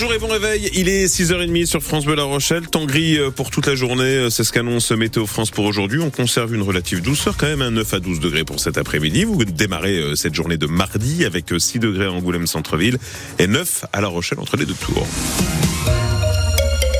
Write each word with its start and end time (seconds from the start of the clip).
Bonjour 0.00 0.14
et 0.14 0.18
bon 0.20 0.28
réveil. 0.28 0.70
Il 0.74 0.88
est 0.88 1.06
6h30 1.06 1.66
sur 1.66 1.82
France 1.82 2.04
Bleu 2.04 2.14
La 2.14 2.22
Rochelle. 2.22 2.68
Temps 2.68 2.84
gris 2.84 3.18
euh, 3.18 3.32
pour 3.32 3.50
toute 3.50 3.66
la 3.66 3.74
journée. 3.74 4.04
Euh, 4.04 4.30
c'est 4.30 4.44
ce 4.44 4.52
qu'annonce 4.52 4.92
Météo 4.92 5.26
France 5.26 5.50
pour 5.50 5.64
aujourd'hui. 5.64 6.00
On 6.00 6.10
conserve 6.10 6.54
une 6.54 6.62
relative 6.62 7.02
douceur, 7.02 7.36
quand 7.36 7.48
même 7.48 7.62
un 7.62 7.72
9 7.72 7.94
à 7.94 7.98
12 7.98 8.20
degrés 8.20 8.44
pour 8.44 8.60
cet 8.60 8.78
après-midi. 8.78 9.24
Vous 9.24 9.44
démarrez 9.44 9.98
euh, 9.98 10.14
cette 10.14 10.36
journée 10.36 10.56
de 10.56 10.66
mardi 10.66 11.24
avec 11.24 11.46
6 11.58 11.80
degrés 11.80 12.04
à 12.04 12.12
Angoulême 12.12 12.46
centre-ville 12.46 12.98
et 13.40 13.48
9 13.48 13.86
à 13.92 14.00
La 14.00 14.06
Rochelle 14.06 14.38
entre 14.38 14.56
les 14.56 14.66
deux 14.66 14.74
tours. 14.74 15.04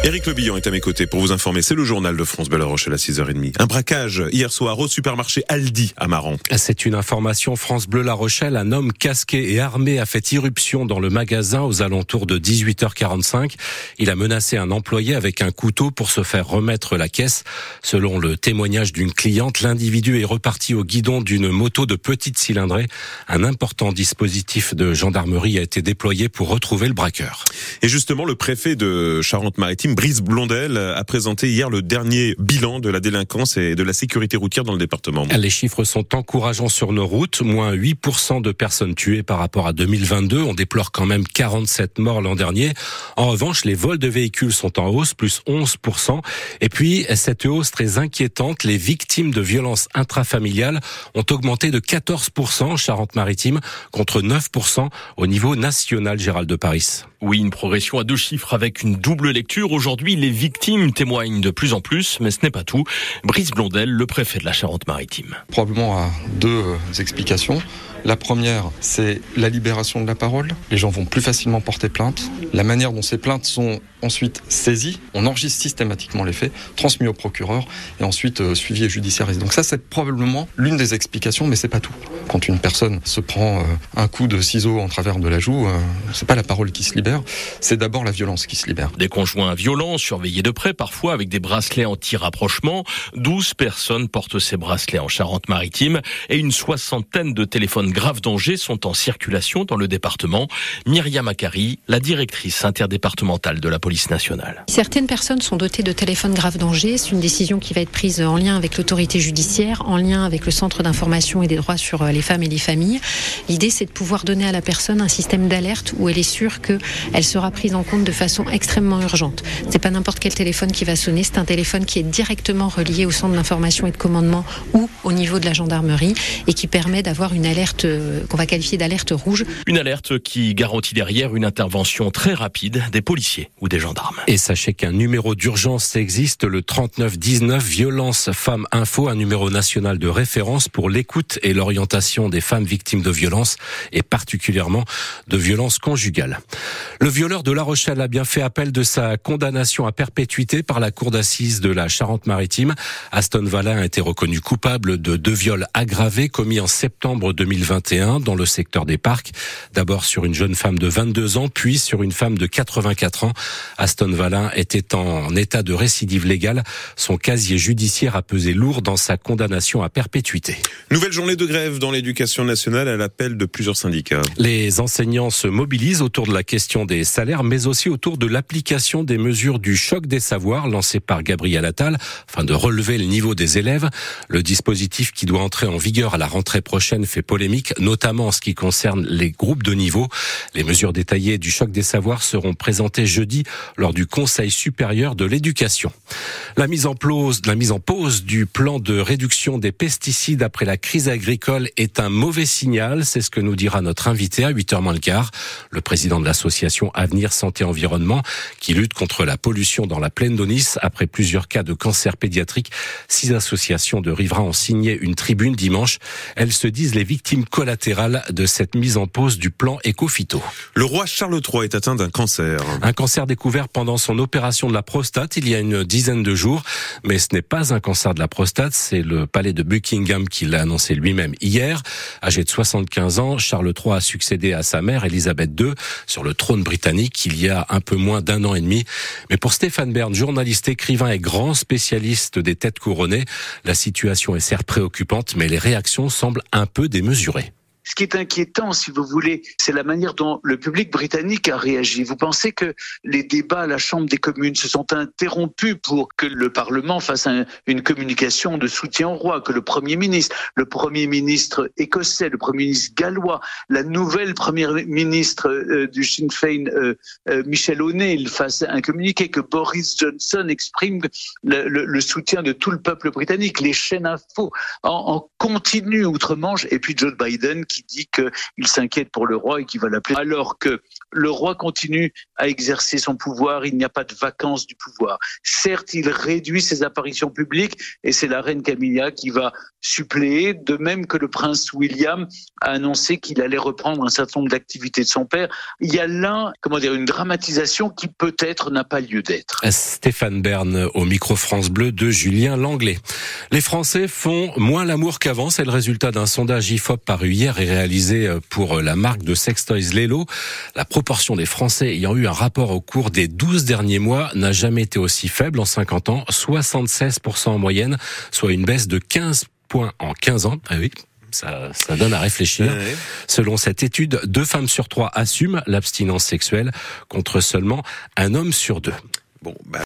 Éric 0.09 0.25
Le 0.25 0.32
Billon 0.32 0.56
est 0.56 0.66
à 0.66 0.70
mes 0.70 0.80
côtés 0.80 1.06
pour 1.06 1.20
vous 1.20 1.32
informer. 1.32 1.61
C'est 1.61 1.74
le 1.74 1.84
journal 1.84 2.16
de 2.16 2.24
France 2.24 2.48
Belle 2.48 2.62
Rochelle 2.62 2.95
à 2.95 2.96
6h30. 2.96 3.56
Un 3.59 3.66
braquage 3.66 4.23
hier 4.32 4.50
soir 4.50 4.79
au 4.79 4.88
supermarché 4.88 5.42
Aldi 5.48 5.92
à 5.98 6.09
Maran. 6.09 6.38
C'est 6.56 6.86
une 6.86 6.95
information 6.95 7.56
France 7.56 7.86
Bleu 7.86 8.00
La 8.00 8.14
Rochelle. 8.14 8.56
Un 8.56 8.73
homme 8.73 8.91
casqué 8.91 9.52
et 9.52 9.60
armé 9.60 9.98
a 9.98 10.06
fait 10.06 10.32
irruption 10.32 10.86
dans 10.86 10.98
le 10.98 11.10
magasin 11.10 11.60
aux 11.60 11.82
alentours 11.82 12.24
de 12.24 12.38
18h45. 12.38 13.56
Il 13.98 14.09
a 14.09 14.16
menacé 14.16 14.56
un 14.56 14.70
employé 14.70 15.14
avec 15.14 15.42
un 15.42 15.50
couteau 15.50 15.91
pour 15.91 16.11
se 16.11 16.22
faire 16.22 16.48
remettre 16.48 16.97
la 16.97 17.11
caisse. 17.11 17.45
Selon 17.83 18.19
le 18.19 18.38
témoignage 18.38 18.95
d'une 18.95 19.12
cliente, 19.12 19.61
l'individu 19.61 20.22
est 20.22 20.25
reparti 20.25 20.72
au 20.72 20.84
guidon 20.84 21.20
d'une 21.20 21.50
moto 21.50 21.84
de 21.84 21.97
petite 21.97 22.38
cylindrée. 22.38 22.86
Un 23.28 23.45
important 23.45 23.92
dispositif 23.92 24.75
de 24.75 24.95
gendarmerie 24.95 25.59
a 25.59 25.62
été 25.62 25.83
déployé 25.83 26.30
pour 26.30 26.48
retrouver 26.48 26.88
le 26.88 26.95
braqueur. 26.95 27.45
Et 27.82 27.88
justement, 27.88 28.24
le 28.24 28.34
préfet 28.34 28.77
de 28.77 29.22
Charente-Maritime 29.22 29.95
Brice 29.95 30.20
Blondel 30.20 30.77
a 30.77 31.04
présenté 31.04 31.50
hier 31.50 31.70
le 31.70 31.82
dernier 31.82 32.34
bilan 32.38 32.80
de 32.80 32.88
la 32.88 33.00
délinquance 33.00 33.56
et 33.56 33.74
de 33.74 33.82
la 33.82 33.92
sécurité 33.92 34.36
routière 34.36 34.64
dans 34.64 34.72
le 34.72 34.78
département. 34.78 35.27
Les 35.36 35.50
chiffres 35.50 35.84
sont 35.84 36.14
encourageants 36.14 36.68
sur 36.68 36.92
nos 36.92 37.06
routes. 37.06 37.41
Moins 37.42 37.74
8% 37.74 38.42
de 38.42 38.52
personnes 38.52 38.94
tuées 38.94 39.22
par 39.22 39.38
rapport 39.38 39.66
à 39.66 39.72
2022. 39.72 40.42
On 40.42 40.54
déplore 40.54 40.92
quand 40.92 41.06
même 41.06 41.27
47 41.27 41.98
morts 41.98 42.20
l'an 42.20 42.36
dernier. 42.36 42.72
En 43.16 43.28
revanche, 43.28 43.64
les 43.64 43.74
vols 43.74 43.98
de 43.98 44.08
véhicules 44.08 44.52
sont 44.52 44.78
en 44.78 44.88
hausse, 44.88 45.14
plus 45.14 45.42
11%. 45.46 46.20
Et 46.60 46.69
puis, 46.69 47.06
cette 47.14 47.47
hausse 47.47 47.70
très 47.70 47.98
inquiétante, 47.98 48.64
les 48.64 48.77
victimes 48.77 49.32
de 49.32 49.41
violences 49.41 49.88
intrafamiliales 49.94 50.80
ont 51.14 51.25
augmenté 51.30 51.70
de 51.70 51.80
14% 51.80 52.64
en 52.64 52.77
Charente-Maritime 52.77 53.60
contre 53.92 54.22
9% 54.22 54.88
au 55.16 55.27
niveau 55.27 55.56
national, 55.56 56.19
Gérald 56.19 56.48
de 56.48 56.56
Paris. 56.56 57.03
Oui, 57.20 57.38
une 57.38 57.50
progression 57.59 57.98
à 57.98 58.05
deux 58.05 58.14
chiffres 58.14 58.55
avec 58.55 58.84
une 58.84 58.95
double 58.95 59.33
lecture. 59.33 59.73
Aujourd'hui, 59.73 60.14
les 60.14 60.31
victimes 60.31 60.92
témoignent 60.92 61.41
de 61.41 61.51
plus 61.51 61.73
en 61.73 61.81
plus, 61.81 62.19
mais 62.20 62.31
ce 62.31 62.39
n'est 62.45 62.53
pas 62.53 62.62
tout. 62.62 62.84
Brice 63.25 63.50
Blondel, 63.50 63.91
le 63.91 64.06
préfet 64.06 64.39
de 64.39 64.45
la 64.45 64.53
Charente-Maritime. 64.53 65.34
Probablement 65.48 65.98
à 65.98 66.09
deux 66.37 66.62
explications. 67.00 67.61
La 68.05 68.15
première, 68.15 68.70
c'est 68.81 69.20
la 69.37 69.48
libération 69.48 70.00
de 70.00 70.06
la 70.06 70.15
parole. 70.15 70.53
Les 70.70 70.77
gens 70.77 70.89
vont 70.89 71.05
plus 71.05 71.20
facilement 71.20 71.61
porter 71.61 71.89
plainte. 71.89 72.31
La 72.53 72.62
manière 72.62 72.92
dont 72.92 73.03
ces 73.03 73.19
plaintes 73.19 73.45
sont 73.45 73.81
ensuite 74.03 74.41
saisies, 74.48 75.00
on 75.12 75.27
enregistre 75.27 75.61
systématiquement 75.61 76.22
les 76.22 76.33
faits, 76.33 76.53
transmis 76.77 77.09
au 77.09 77.12
procureur 77.12 77.67
et 77.98 78.05
ensuite 78.05 78.41
euh, 78.41 78.55
suivi 78.55 78.84
et 78.84 78.89
judiciarisé. 78.89 79.41
Donc 79.41 79.53
ça, 79.53 79.65
c'est 79.65 79.89
probablement 79.89 80.48
l'une 80.56 80.77
des 80.77 80.95
explications, 80.95 81.48
mais 81.48 81.56
c'est 81.56 81.67
pas 81.67 81.81
tout. 81.81 81.93
Quand 82.29 82.47
une 82.47 82.59
personne 82.59 83.01
se 83.05 83.21
prend 83.21 83.61
euh, 83.61 83.62
un 83.97 84.07
coup 84.07 84.27
de 84.27 84.41
ciseau 84.41 84.81
en 84.81 84.89
travers 84.89 85.19
de 85.19 85.29
la 85.29 85.39
joue, 85.39 85.67
euh, 85.67 85.79
c'est 86.12 86.29
pas 86.29 86.34
la 86.34 86.43
parole 86.43 86.73
qui 86.73 86.84
se 86.84 86.95
libère, 86.95 87.23
c'est 87.61 87.79
d'abord 87.79 88.05
la 88.05 88.11
violence 88.11 88.47
qui 88.47 88.55
se 88.55 88.67
libère. 88.67 88.91
Des 88.98 89.09
conjoints 89.09 89.55
violents, 89.55 89.97
surveillés 89.97 90.43
de 90.43 90.51
près, 90.51 90.75
parfois 90.75 91.15
avec 91.15 91.31
des 91.31 91.41
bracelets 91.41 91.87
anti-rapprochement. 91.87 92.84
12 93.17 93.55
personnes 93.55 94.09
portent 94.09 94.39
ces 94.39 94.59
bracelets 94.59 94.99
en 94.99 95.09
Charente-Maritime 95.09 96.01
et 96.29 96.37
une 96.37 96.53
soixantaine 96.53 97.33
de 97.33 97.45
téléphones 97.45 97.91
graves 97.91 98.21
dangers 98.21 98.59
sont 98.59 98.87
en 98.87 98.93
circulation 98.93 99.65
dans 99.65 99.77
le 99.77 99.89
département. 99.89 100.49
Myriam 100.87 101.29
Akari, 101.29 101.79
la 101.89 101.99
directrice 101.99 102.65
interdépartementale 102.65 103.61
de 103.61 103.69
la 103.71 103.79
police 103.79 104.11
nationale. 104.11 104.65
Certaines 104.69 105.06
personnes 105.06 105.41
sont 105.41 105.56
dotées 105.56 105.83
de 105.83 105.93
téléphones 105.93 106.34
graves 106.34 106.59
dangers. 106.59 106.99
C'est 106.99 107.12
une 107.12 107.21
décision 107.21 107.59
qui 107.59 107.73
va 107.73 107.81
être 107.81 107.91
prise 107.91 108.21
en 108.21 108.37
lien 108.37 108.55
avec 108.55 108.77
l'autorité 108.77 109.19
judiciaire, 109.19 109.83
en 109.87 109.97
lien 109.97 110.25
avec 110.25 110.45
le 110.45 110.53
centre 110.53 110.83
d'information 110.83 111.43
et 111.43 111.47
des 111.47 111.56
droits 111.56 111.78
sur 111.78 112.03
euh, 112.03 112.18
les 112.19 112.23
femmes 112.23 112.43
et 112.43 112.49
les 112.49 112.59
familles. 112.59 113.01
L'idée, 113.49 113.71
c'est 113.71 113.84
de 113.84 113.93
pouvoir 113.93 114.25
donner 114.25 114.45
à 114.45 114.51
la 114.51 114.61
personne 114.61 115.01
un 115.01 115.06
système 115.06 115.47
d'alerte 115.47 115.95
où 115.99 116.09
elle 116.09 116.19
est 116.19 116.25
sûre 116.25 116.61
qu'elle 116.61 117.25
sera 117.25 117.53
prise 117.53 117.77
en 117.77 117.84
compte 117.84 118.03
de 118.03 118.11
façon 118.11 118.45
extrêmement 118.51 119.01
urgente. 119.01 119.45
C'est 119.71 119.79
pas 119.79 119.91
n'importe 119.91 120.19
quel 120.19 120.34
téléphone 120.34 120.73
qui 120.73 120.84
va 120.84 120.97
sonner, 120.97 121.23
c'est 121.23 121.39
un 121.39 121.45
téléphone 121.45 121.84
qui 121.84 122.01
est 122.01 122.03
directement 122.03 122.69
relié 122.69 123.06
au 123.06 123.12
centre 123.12 123.34
d'information 123.34 123.87
et 123.87 123.93
de 123.93 123.97
commandement 123.97 124.45
ou 124.73 124.91
au 125.04 125.12
niveau 125.12 125.38
de 125.38 125.44
la 125.44 125.53
gendarmerie 125.53 126.14
et 126.47 126.54
qui 126.54 126.66
permet 126.66 127.03
d'avoir 127.03 127.34
une 127.34 127.47
alerte 127.47 127.84
euh, 127.84 128.20
qu'on 128.28 128.36
va 128.36 128.47
qualifier 128.47 128.78
d'alerte 128.78 129.12
rouge. 129.12 129.44
Une 129.66 129.78
alerte 129.78 130.19
qui 130.19 130.54
garantit 130.54 130.94
derrière 130.94 131.34
une 131.36 131.44
intervention 131.44 132.10
très 132.10 132.34
rapide 132.34 132.82
des 132.92 133.03
policiers 133.03 133.50
ou 133.60 133.69
des 133.69 133.78
gendarmes. 133.78 134.16
Et 134.26 134.37
sachez 134.37 134.75
qu'un 134.75 134.92
numéro 134.92 135.34
d'urgence 135.34 135.97
existe, 135.97 136.44
le 136.44 136.62
3919 136.62 137.64
Violence 137.64 138.31
Femmes 138.32 138.66
Info, 138.72 139.08
un 139.08 139.14
numéro 139.14 139.50
national 139.50 139.98
de 139.98 140.08
référence 140.08 140.69
pour 140.69 140.91
l'écoute 140.91 141.38
et 141.42 141.53
l'orientation 141.53 142.28
des 142.28 142.41
femmes 142.41 142.64
victimes 142.64 143.03
de 143.03 143.10
violences 143.10 143.56
et 143.92 144.03
particulièrement 144.03 144.84
de 145.28 145.37
violences 145.37 145.78
conjugales. 145.78 146.41
Le 147.00 147.09
violeur 147.09 147.42
de 147.42 147.53
La 147.53 147.62
Rochelle 147.62 148.00
a 148.00 148.09
bien 148.09 148.25
fait 148.25 148.42
appel 148.42 148.72
de 148.72 148.82
sa 148.82 149.16
condamnation 149.16 149.86
à 149.86 149.92
perpétuité 149.92 150.62
par 150.62 150.81
la 150.81 150.91
cour 150.91 151.10
d'assises 151.10 151.60
de 151.60 151.70
la 151.70 151.88
Charente-Maritime. 151.88 152.75
Aston 153.12 153.44
Vallin 153.44 153.78
a 153.78 153.84
été 153.84 154.00
reconnu 154.00 154.41
coupable 154.41 155.00
de 155.00 155.16
deux 155.16 155.32
viols 155.32 155.66
aggravés 155.75 156.28
commis 156.28 156.60
en 156.60 156.66
septembre 156.66 157.32
2020 157.32 157.48
2021 157.48 158.20
dans 158.20 158.34
le 158.34 158.47
secteur 158.47 158.84
des 158.84 158.98
parcs. 158.98 159.32
D'abord 159.75 160.04
sur 160.04 160.25
une 160.25 160.34
jeune 160.34 160.54
femme 160.54 160.78
de 160.78 160.87
22 160.87 161.38
ans, 161.38 161.48
puis 161.48 161.78
sur 161.78 162.03
une 162.03 162.12
femme 162.12 162.37
de 162.38 162.47
84 162.47 163.25
ans. 163.25 163.32
Aston 163.78 164.10
Vallin 164.12 164.50
était 164.54 164.94
en 164.94 165.34
état 165.34 165.62
de 165.62 165.72
récidive 165.72 166.26
légale. 166.26 166.62
Son 166.97 167.16
casier 167.16 167.58
judiciaire 167.58 168.16
a 168.16 168.22
pesé 168.22 168.53
lourd 168.53 168.82
dans 168.82 168.97
sa 168.97 169.16
condamnation 169.16 169.82
à 169.82 169.88
perpétuité. 169.88 170.56
Nouvelle 170.91 171.12
journée 171.12 171.37
de 171.37 171.47
grève 171.47 171.78
dans 171.78 171.91
l'éducation 171.91 172.44
nationale 172.44 172.88
à 172.88 172.97
l'appel 172.97 173.37
de 173.37 173.47
plusieurs 173.47 173.76
syndicats. 173.76 174.22
Les 174.37 174.81
enseignants 174.81 175.31
se 175.31 175.48
mobilisent 175.48 176.03
autour 176.03 176.26
de 176.26 176.34
la 176.34 176.42
question 176.42 176.84
des 176.88 177.04
salaires, 177.04 177.44
mais 177.44 177.66
aussi 177.66 177.88
autour 177.88 178.19
de 178.19 178.26
l'application 178.26 179.04
des 179.04 179.19
mesures 179.19 179.60
du 179.60 179.76
choc 179.76 180.06
des 180.06 180.19
savoirs 180.19 180.69
lancé 180.69 180.99
par 180.99 181.22
Gabriel 181.22 181.65
Attal, 181.65 181.99
afin 182.28 182.43
de 182.43 182.54
relever 182.54 182.99
le 182.99 183.04
niveau 183.04 183.37
des 183.37 183.59
élèves. 183.59 183.88
Le 184.28 184.43
dispositif 184.43 185.12
qui 185.12 185.26
doit 185.26 185.43
entrer 185.43 185.66
en 185.66 185.76
vigueur 185.76 186.15
à 186.15 186.19
la 186.19 186.26
rentrée 186.26 186.62
prochaine 186.62 187.06
fait 187.06 187.22
polémique 187.22 187.78
notamment 187.78 188.28
en 188.28 188.32
ce 188.32 188.41
qui 188.41 188.54
concerne 188.54 189.06
les 189.06 189.31
groupes 189.31 189.62
de 189.62 189.75
niveau. 189.75 190.09
Les 190.54 190.65
mesures 190.65 190.94
détaillées 190.94 191.37
du 191.37 191.50
choc 191.50 191.71
des 191.71 191.82
savoirs 191.82 192.22
seront 192.22 192.54
présentées 192.54 193.06
jeudi 193.06 193.44
lors 193.76 193.93
du 193.93 194.06
Conseil 194.06 194.50
supérieur 194.50 195.15
de 195.15 195.26
l'éducation. 195.26 195.93
La 196.56 196.66
mise 196.66 196.87
en 196.87 196.94
pause, 196.94 197.43
la 197.44 197.55
mise 197.55 197.70
en 197.70 197.81
pause 197.81 198.25
du 198.25 198.47
plan 198.47 198.81
de 198.81 198.99
réduction 198.99 199.59
des 199.59 199.72
pesticides 199.72 200.43
après 200.43 200.65
la 200.65 200.78
crise 200.78 201.10
agricole 201.10 201.69
est 201.76 202.00
un 202.00 202.09
mauvais 202.09 202.47
signal. 202.47 203.05
C'est 203.05 203.20
ce 203.20 203.31
que 203.31 203.41
nous 203.41 203.56
dira 203.56 203.82
notre 203.82 204.09
invité 204.09 204.44
à 204.44 204.53
8h 204.53 204.81
moins 204.81 204.94
le 204.94 204.99
quart, 204.99 205.31
le 205.70 205.82
président 205.82 206.19
de 206.19 206.25
l'association 206.25 206.78
Avenir 206.94 207.33
Santé 207.33 207.65
Environnement, 207.65 208.22
qui 208.61 208.75
lutte 208.75 208.94
contre 208.94 209.25
la 209.25 209.37
pollution 209.37 209.87
dans 209.87 209.99
la 209.99 210.11
plaine 210.11 210.37
d'Onis 210.37 210.75
après 210.81 211.06
plusieurs 211.06 211.49
cas 211.49 211.62
de 211.62 211.72
cancer 211.72 212.16
pédiatrique. 212.16 212.71
Six 213.09 213.33
associations 213.33 214.00
de 214.00 214.11
riverains 214.11 214.43
ont 214.43 214.53
signé 214.53 214.97
une 214.99 215.15
tribune 215.15 215.55
dimanche. 215.55 215.99
Elles 216.37 216.53
se 216.53 216.69
disent 216.69 216.94
les 216.94 217.05
victimes 217.05 217.44
collatérale 217.44 218.25
de 218.31 218.47
cette 218.47 218.75
mise 218.75 218.97
en 218.97 219.06
pause 219.06 219.38
du 219.38 219.50
plan 219.50 219.78
Ecofito. 219.84 220.43
Le 220.75 220.84
roi 220.84 221.06
Charles 221.06 221.41
III 221.53 221.65
est 221.65 221.75
atteint 221.75 221.94
d'un 221.94 222.11
cancer. 222.11 222.61
Un 222.83 222.93
cancer 222.93 223.27
découvert 223.27 223.69
pendant 223.69 223.97
son 223.97 224.19
opération 224.19 224.69
de 224.69 224.75
la 224.75 224.83
prostate 224.83 225.37
il 225.37 225.49
y 225.49 225.55
a 225.55 225.61
une 225.61 225.84
dizaine 225.84 226.22
de 226.22 226.34
jours. 226.34 226.62
Mais 227.05 227.19
ce 227.19 227.28
n'est 227.33 227.43
pas 227.43 227.75
un 227.75 227.81
cancer 227.81 228.15
de 228.15 228.21
la 228.21 228.28
prostate, 228.28 228.72
c'est 228.72 229.03
le 229.03 229.27
palais 229.27 229.53
de 229.53 229.62
Buckingham 229.62 230.28
qui 230.28 230.47
l'a 230.47 230.62
annoncé 230.62 230.94
lui-même 230.94 231.34
hier. 231.41 231.83
Âgé 232.22 232.44
de 232.44 232.49
75 232.49 233.19
ans, 233.19 233.38
Charles 233.38 233.72
III 233.72 233.94
a 233.94 234.00
succédé 234.00 234.53
à 234.53 234.62
sa 234.62 234.83
mère, 234.83 235.05
Elisabeth 235.05 235.50
II, 235.59 235.72
sur 236.06 236.22
le 236.22 236.34
trône 236.34 236.65
britannique 236.69 237.25
il 237.25 237.41
y 237.41 237.49
a 237.49 237.65
un 237.71 237.81
peu 237.81 237.97
moins 237.97 238.21
d'un 238.21 238.45
an 238.45 238.55
et 238.55 238.61
demi. 238.61 238.84
Mais 239.31 239.38
pour 239.38 239.55
Stéphane 239.55 239.91
Bern, 239.91 240.15
journaliste, 240.15 240.69
écrivain 240.69 241.11
et 241.11 241.19
grand 241.19 241.55
spécialiste 241.55 242.38
des 242.38 242.56
têtes 242.56 242.79
couronnées, 242.79 243.25
la 243.65 243.75
situation 243.75 244.37
est 244.37 244.41
certes 244.41 244.67
préoccupante, 244.67 245.35
mais 245.35 245.49
les 245.49 245.56
réactions 245.56 246.11
semblent 246.11 246.43
un 246.53 246.67
peu 246.67 246.91
démesurées. 246.91 247.53
Ce 247.88 247.94
qui 247.94 248.02
est 248.02 248.14
inquiétant, 248.14 248.73
si 248.73 248.90
vous 248.90 249.02
voulez, 249.02 249.40
c'est 249.58 249.73
la 249.73 249.82
manière 249.82 250.12
dont 250.12 250.40
le 250.43 250.58
public 250.58 250.93
britannique 250.93 251.49
a 251.49 251.56
réagi. 251.56 252.05
Vous 252.05 252.17
pensez 252.17 252.52
que 252.52 252.75
les 253.02 253.23
débats 253.23 253.62
à 253.62 253.67
la 253.67 253.79
Chambre 253.79 254.06
des 254.06 254.19
communes 254.19 254.55
se 254.55 254.69
sont 254.69 254.93
interrompus 254.93 255.76
pour 255.82 256.11
que 256.14 256.26
le 256.26 256.52
Parlement 256.52 257.00
fasse 257.00 257.26
une 257.67 257.82
communication 257.82 258.58
de 258.58 258.67
soutien 258.67 259.08
au 259.08 259.14
roi, 259.14 259.40
que 259.40 259.52
le 259.52 259.62
Premier 259.62 259.96
ministre, 259.96 260.37
le 260.55 260.67
Premier 260.67 261.06
ministre 261.06 261.70
écossais, 261.79 262.29
le 262.29 262.37
Premier 262.37 262.64
ministre 262.64 262.94
gallois, 262.94 263.40
la 263.70 263.82
nouvelle 263.82 264.35
Première 264.35 264.75
ministre 264.75 265.49
euh, 265.49 265.87
du 265.87 266.05
Sinn 266.05 266.31
Féin, 266.31 266.67
euh, 266.67 266.94
euh, 267.31 267.43
Michel 267.46 267.81
O'Neill, 267.81 268.29
fasse 268.29 268.64
un 268.69 268.82
communiqué, 268.82 269.31
que 269.31 269.40
Boris 269.40 269.96
Johnson 269.99 270.46
exprime 270.49 271.00
le, 271.43 272.00
soutien 272.00 272.43
de 272.43 272.52
tout 272.52 272.70
le 272.70 272.82
peuple 272.82 273.11
britannique, 273.11 273.61
les 273.61 273.73
chaînes 273.73 274.06
info 274.06 274.52
en, 274.82 274.90
en 274.90 275.31
continu 275.38 276.05
outre-Manche, 276.05 276.67
et 276.70 276.79
puis 276.79 276.94
Joe 276.94 277.14
Biden 277.17 277.64
qui 277.64 277.77
qui 277.78 277.84
dit 277.84 278.08
qu'il 278.12 278.66
s'inquiète 278.66 279.10
pour 279.10 279.26
le 279.26 279.36
roi 279.36 279.60
et 279.60 279.64
qu'il 279.64 279.80
va 279.80 279.88
l'appeler, 279.88 280.16
alors 280.19 280.58
que 280.58 280.80
le 281.12 281.30
roi 281.30 281.54
continue 281.54 282.12
à 282.36 282.48
exercer 282.48 282.98
son 282.98 283.16
pouvoir, 283.16 283.66
il 283.66 283.76
n'y 283.76 283.84
a 283.84 283.88
pas 283.88 284.04
de 284.04 284.14
vacances 284.14 284.66
du 284.66 284.75
pouvoir. 284.75 285.19
Certes, 285.42 285.94
il 285.94 286.08
réduit 286.08 286.62
ses 286.62 286.82
apparitions 286.82 287.30
publiques 287.30 287.78
et 288.02 288.12
c'est 288.12 288.26
la 288.26 288.40
reine 288.40 288.62
Camilla 288.62 289.10
qui 289.10 289.30
va 289.30 289.52
suppléer, 289.80 290.54
de 290.54 290.76
même 290.76 291.06
que 291.06 291.16
le 291.16 291.28
prince 291.28 291.72
William 291.72 292.26
a 292.60 292.70
annoncé 292.70 293.19
qu'il 293.19 293.40
allait 293.40 293.58
reprendre 293.58 294.04
un 294.04 294.08
certain 294.08 294.40
nombre 294.40 294.50
d'activités 294.50 295.02
de 295.02 295.08
son 295.08 295.25
père. 295.25 295.48
Il 295.80 295.94
y 295.94 296.00
a 296.00 296.06
là, 296.06 296.52
comment 296.60 296.78
dire, 296.78 296.94
une 296.94 297.04
dramatisation 297.04 297.90
qui 297.90 298.08
peut-être 298.08 298.70
n'a 298.70 298.84
pas 298.84 299.00
lieu 299.00 299.22
d'être. 299.22 299.60
Stéphane 299.70 300.42
Bern 300.42 300.88
au 300.94 301.04
micro 301.04 301.36
France 301.36 301.70
Bleu 301.70 301.92
de 301.92 302.10
Julien 302.10 302.56
Langlais. 302.56 302.98
Les 303.52 303.60
Français 303.60 304.08
font 304.08 304.52
moins 304.56 304.84
l'amour 304.84 305.20
qu'avant, 305.20 305.48
c'est 305.48 305.64
le 305.64 305.70
résultat 305.70 306.10
d'un 306.10 306.26
sondage 306.26 306.70
IFOP 306.72 307.04
paru 307.04 307.30
hier 307.30 307.58
et 307.60 307.64
réalisé 307.69 308.29
pour 308.50 308.81
la 308.81 308.97
marque 308.97 309.23
de 309.23 309.35
sextoys 309.35 309.93
Lelo. 309.94 310.26
La 310.75 310.85
proportion 310.85 311.37
des 311.37 311.47
Français 311.47 311.94
ayant 311.94 312.17
eu 312.17 312.26
un 312.26 312.32
rapport 312.32 312.70
au 312.70 312.81
cours 312.81 313.11
des 313.11 313.29
12 313.29 313.65
derniers 313.65 313.99
mois 313.99 314.31
n'a 314.35 314.53
jamais 314.53 314.82
été 314.82 314.99
aussi 314.99 315.29
faible 315.29 315.61
en 315.61 315.65
50 315.65 316.09
ans, 316.09 316.25
76% 316.31 317.49
en 317.49 317.59
moyenne, 317.59 317.99
soit 318.31 318.53
une 318.53 318.65
baisse 318.65 318.88
de 318.88 318.99
15 318.99 319.47
points 319.69 319.93
en 319.99 320.12
15 320.12 320.47
ans. 320.47 320.56
Ah 320.69 320.76
oui, 320.79 320.91
ça, 321.31 321.70
ça, 321.73 321.97
donne 321.97 322.15
à 322.15 322.20
réfléchir. 322.20 322.67
Ouais. 322.67 322.97
Selon 323.26 323.56
cette 323.56 323.82
étude, 323.82 324.21
deux 324.25 324.44
femmes 324.44 324.69
sur 324.69 324.88
trois 324.88 325.11
assument 325.14 325.62
l'abstinence 325.67 326.25
sexuelle 326.25 326.73
contre 327.09 327.41
seulement 327.41 327.82
un 328.17 328.35
homme 328.35 328.53
sur 328.53 328.81
deux. 328.81 328.94
Bon, 329.43 329.55
bah 329.67 329.76